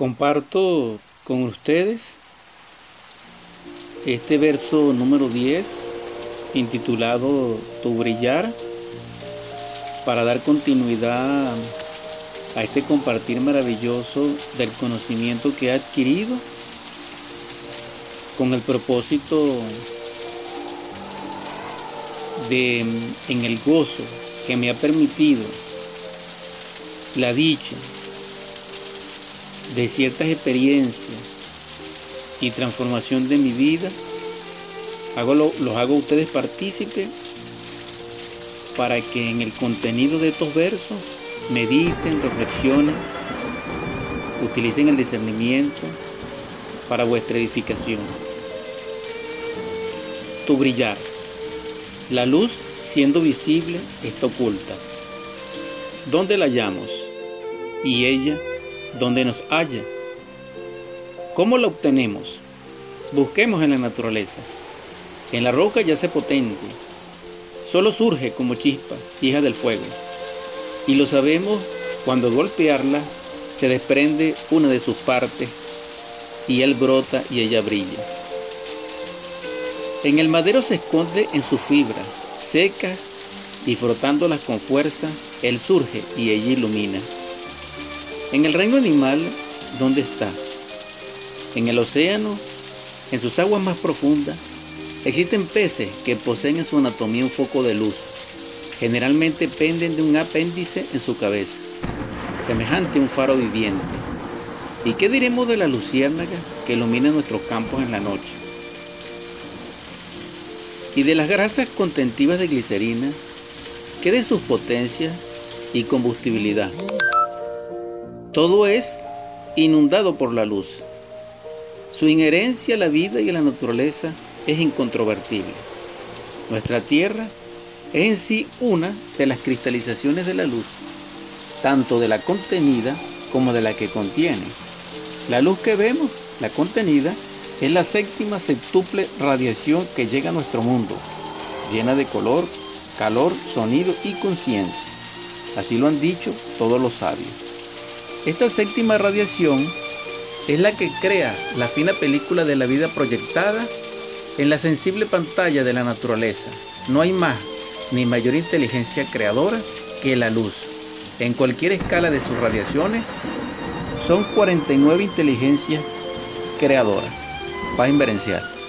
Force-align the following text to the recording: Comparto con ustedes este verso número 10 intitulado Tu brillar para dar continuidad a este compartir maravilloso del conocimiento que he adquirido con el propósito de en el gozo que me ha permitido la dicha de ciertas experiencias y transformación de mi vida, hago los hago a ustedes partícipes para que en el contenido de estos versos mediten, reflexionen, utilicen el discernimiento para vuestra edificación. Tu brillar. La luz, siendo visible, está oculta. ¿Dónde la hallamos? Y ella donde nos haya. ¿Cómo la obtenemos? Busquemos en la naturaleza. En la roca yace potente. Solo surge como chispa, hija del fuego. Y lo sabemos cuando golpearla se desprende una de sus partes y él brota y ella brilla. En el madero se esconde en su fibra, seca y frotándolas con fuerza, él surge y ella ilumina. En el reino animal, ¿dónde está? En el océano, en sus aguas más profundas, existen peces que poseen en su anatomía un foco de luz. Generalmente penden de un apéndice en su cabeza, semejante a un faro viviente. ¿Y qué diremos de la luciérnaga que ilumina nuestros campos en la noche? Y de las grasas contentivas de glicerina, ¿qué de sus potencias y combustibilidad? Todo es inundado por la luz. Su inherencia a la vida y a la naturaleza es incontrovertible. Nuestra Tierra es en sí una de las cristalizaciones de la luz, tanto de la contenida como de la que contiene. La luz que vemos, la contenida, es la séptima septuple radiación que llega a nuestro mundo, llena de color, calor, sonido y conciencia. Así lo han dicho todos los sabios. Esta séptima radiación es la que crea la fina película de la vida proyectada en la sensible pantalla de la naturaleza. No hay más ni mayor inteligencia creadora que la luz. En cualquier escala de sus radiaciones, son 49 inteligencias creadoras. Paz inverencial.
Comparto 0.00 0.98
con 1.24 1.42
ustedes 1.42 2.16
este 4.06 4.38
verso 4.38 4.94
número 4.94 5.28
10 5.28 5.66
intitulado 6.54 7.58
Tu 7.82 7.94
brillar 7.98 8.50
para 10.06 10.24
dar 10.24 10.42
continuidad 10.42 11.54
a 12.56 12.62
este 12.64 12.82
compartir 12.82 13.42
maravilloso 13.42 14.38
del 14.56 14.70
conocimiento 14.72 15.54
que 15.54 15.66
he 15.66 15.72
adquirido 15.72 16.34
con 18.38 18.54
el 18.54 18.62
propósito 18.62 19.58
de 22.48 22.80
en 22.80 23.44
el 23.44 23.58
gozo 23.66 24.02
que 24.46 24.56
me 24.56 24.70
ha 24.70 24.74
permitido 24.80 25.44
la 27.16 27.34
dicha 27.34 27.76
de 29.74 29.88
ciertas 29.88 30.28
experiencias 30.28 31.18
y 32.40 32.50
transformación 32.50 33.28
de 33.28 33.38
mi 33.38 33.52
vida, 33.52 33.90
hago 35.16 35.34
los 35.34 35.76
hago 35.76 35.94
a 35.94 35.98
ustedes 35.98 36.28
partícipes 36.28 37.08
para 38.76 39.00
que 39.00 39.30
en 39.30 39.42
el 39.42 39.52
contenido 39.52 40.18
de 40.18 40.28
estos 40.28 40.54
versos 40.54 40.98
mediten, 41.52 42.22
reflexionen, 42.22 42.94
utilicen 44.42 44.88
el 44.88 44.96
discernimiento 44.96 45.82
para 46.88 47.04
vuestra 47.04 47.38
edificación. 47.38 48.00
Tu 50.46 50.56
brillar. 50.56 50.96
La 52.10 52.26
luz, 52.26 52.50
siendo 52.82 53.20
visible, 53.20 53.78
está 54.02 54.26
oculta. 54.26 54.74
¿Dónde 56.10 56.36
la 56.36 56.46
hallamos? 56.46 56.90
Y 57.84 58.06
ella 58.06 58.40
donde 58.98 59.24
nos 59.24 59.44
haya. 59.50 59.82
¿Cómo 61.34 61.58
la 61.58 61.68
obtenemos? 61.68 62.40
Busquemos 63.12 63.62
en 63.62 63.70
la 63.70 63.78
naturaleza. 63.78 64.40
En 65.32 65.44
la 65.44 65.52
roca 65.52 65.80
yace 65.80 66.08
potente. 66.08 66.66
Solo 67.70 67.92
surge 67.92 68.32
como 68.32 68.56
chispa, 68.56 68.96
hija 69.20 69.40
del 69.40 69.54
fuego. 69.54 69.84
Y 70.86 70.96
lo 70.96 71.06
sabemos 71.06 71.60
cuando 72.04 72.32
golpearla 72.32 73.00
se 73.56 73.68
desprende 73.68 74.34
una 74.50 74.68
de 74.68 74.80
sus 74.80 74.96
partes 74.96 75.48
y 76.48 76.62
él 76.62 76.74
brota 76.74 77.22
y 77.30 77.40
ella 77.40 77.60
brilla. 77.60 78.04
En 80.02 80.18
el 80.18 80.28
madero 80.28 80.62
se 80.62 80.76
esconde 80.76 81.28
en 81.32 81.42
su 81.42 81.58
fibra, 81.58 82.02
seca 82.42 82.90
y 83.66 83.76
frotándolas 83.76 84.40
con 84.40 84.58
fuerza, 84.58 85.08
él 85.42 85.58
surge 85.58 86.02
y 86.16 86.30
ella 86.30 86.52
ilumina. 86.52 86.98
En 88.32 88.46
el 88.46 88.54
reino 88.54 88.76
animal, 88.76 89.20
¿dónde 89.80 90.02
está? 90.02 90.28
En 91.56 91.66
el 91.66 91.80
océano, 91.80 92.38
en 93.10 93.20
sus 93.20 93.40
aguas 93.40 93.60
más 93.60 93.76
profundas, 93.76 94.36
existen 95.04 95.46
peces 95.46 95.88
que 96.04 96.14
poseen 96.14 96.58
en 96.58 96.64
su 96.64 96.78
anatomía 96.78 97.24
un 97.24 97.30
foco 97.30 97.64
de 97.64 97.74
luz. 97.74 97.94
Generalmente 98.78 99.48
penden 99.48 99.96
de 99.96 100.02
un 100.02 100.16
apéndice 100.16 100.86
en 100.92 101.00
su 101.00 101.18
cabeza, 101.18 101.56
semejante 102.46 103.00
a 103.00 103.02
un 103.02 103.08
faro 103.08 103.36
viviente. 103.36 103.82
¿Y 104.84 104.92
qué 104.92 105.08
diremos 105.08 105.48
de 105.48 105.56
la 105.56 105.66
luciérnaga 105.66 106.38
que 106.68 106.74
ilumina 106.74 107.10
nuestros 107.10 107.40
campos 107.42 107.82
en 107.82 107.90
la 107.90 107.98
noche? 107.98 108.30
Y 110.94 111.02
de 111.02 111.16
las 111.16 111.28
grasas 111.28 111.66
contentivas 111.76 112.38
de 112.38 112.46
glicerina, 112.46 113.10
¿qué 114.04 114.12
de 114.12 114.22
sus 114.22 114.40
potencias 114.42 115.12
y 115.74 115.82
combustibilidad? 115.82 116.70
Todo 118.32 118.68
es 118.68 119.00
inundado 119.56 120.14
por 120.14 120.32
la 120.32 120.46
luz. 120.46 120.68
Su 121.92 122.06
inherencia 122.06 122.76
a 122.76 122.78
la 122.78 122.86
vida 122.86 123.20
y 123.20 123.28
a 123.28 123.32
la 123.32 123.40
naturaleza 123.40 124.12
es 124.46 124.60
incontrovertible. 124.60 125.52
Nuestra 126.48 126.80
Tierra 126.80 127.26
es 127.92 128.06
en 128.06 128.16
sí 128.16 128.46
una 128.60 128.94
de 129.18 129.26
las 129.26 129.38
cristalizaciones 129.38 130.26
de 130.26 130.34
la 130.34 130.44
luz, 130.44 130.64
tanto 131.60 131.98
de 131.98 132.06
la 132.06 132.20
contenida 132.20 132.94
como 133.32 133.52
de 133.52 133.62
la 133.62 133.72
que 133.74 133.88
contiene. 133.88 134.46
La 135.28 135.40
luz 135.40 135.58
que 135.58 135.74
vemos, 135.74 136.12
la 136.40 136.50
contenida, 136.50 137.12
es 137.60 137.72
la 137.72 137.82
séptima 137.82 138.38
septuple 138.38 139.08
radiación 139.18 139.84
que 139.96 140.06
llega 140.06 140.30
a 140.30 140.32
nuestro 140.32 140.62
mundo, 140.62 140.94
llena 141.72 141.96
de 141.96 142.04
color, 142.04 142.44
calor, 142.96 143.32
sonido 143.52 143.92
y 144.04 144.12
conciencia. 144.12 144.92
Así 145.56 145.78
lo 145.78 145.88
han 145.88 146.00
dicho 146.00 146.32
todos 146.58 146.80
los 146.80 146.92
sabios. 146.92 147.49
Esta 148.26 148.50
séptima 148.50 148.98
radiación 148.98 149.66
es 150.46 150.60
la 150.60 150.76
que 150.76 150.90
crea 151.00 151.34
la 151.56 151.68
fina 151.68 151.94
película 151.94 152.44
de 152.44 152.54
la 152.54 152.66
vida 152.66 152.88
proyectada 152.88 153.66
en 154.36 154.50
la 154.50 154.58
sensible 154.58 155.06
pantalla 155.06 155.64
de 155.64 155.72
la 155.72 155.84
naturaleza. 155.84 156.50
No 156.88 157.00
hay 157.00 157.12
más 157.12 157.38
ni 157.92 158.04
mayor 158.04 158.34
inteligencia 158.34 159.06
creadora 159.10 159.58
que 160.02 160.16
la 160.16 160.28
luz. 160.28 160.54
En 161.18 161.32
cualquier 161.32 161.72
escala 161.72 162.10
de 162.10 162.20
sus 162.20 162.38
radiaciones, 162.38 163.04
son 164.06 164.24
49 164.34 165.02
inteligencias 165.04 165.82
creadoras. 166.58 167.12
Paz 167.76 167.88
inverencial. 167.88 168.59